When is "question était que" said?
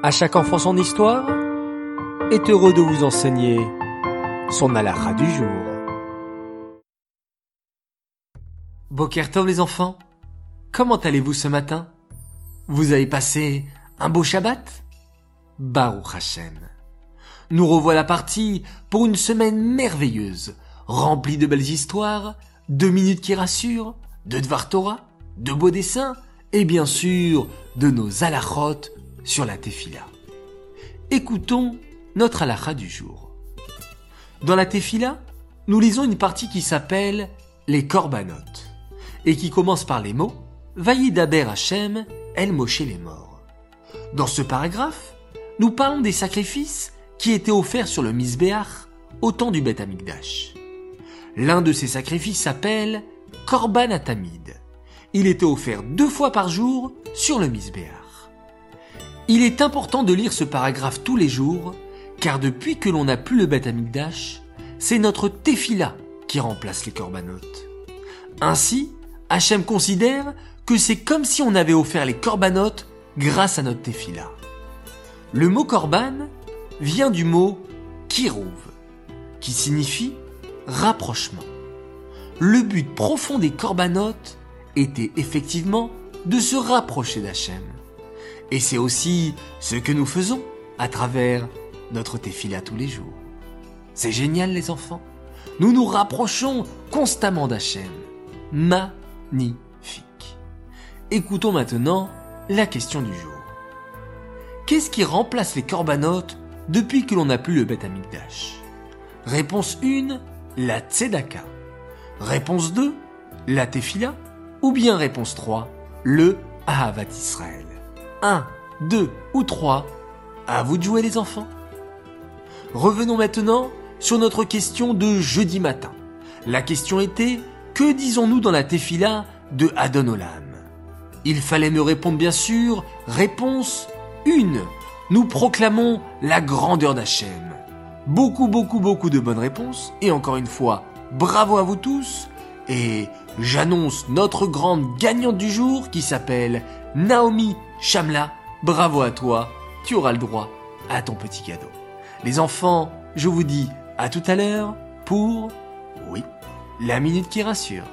126.62-127.92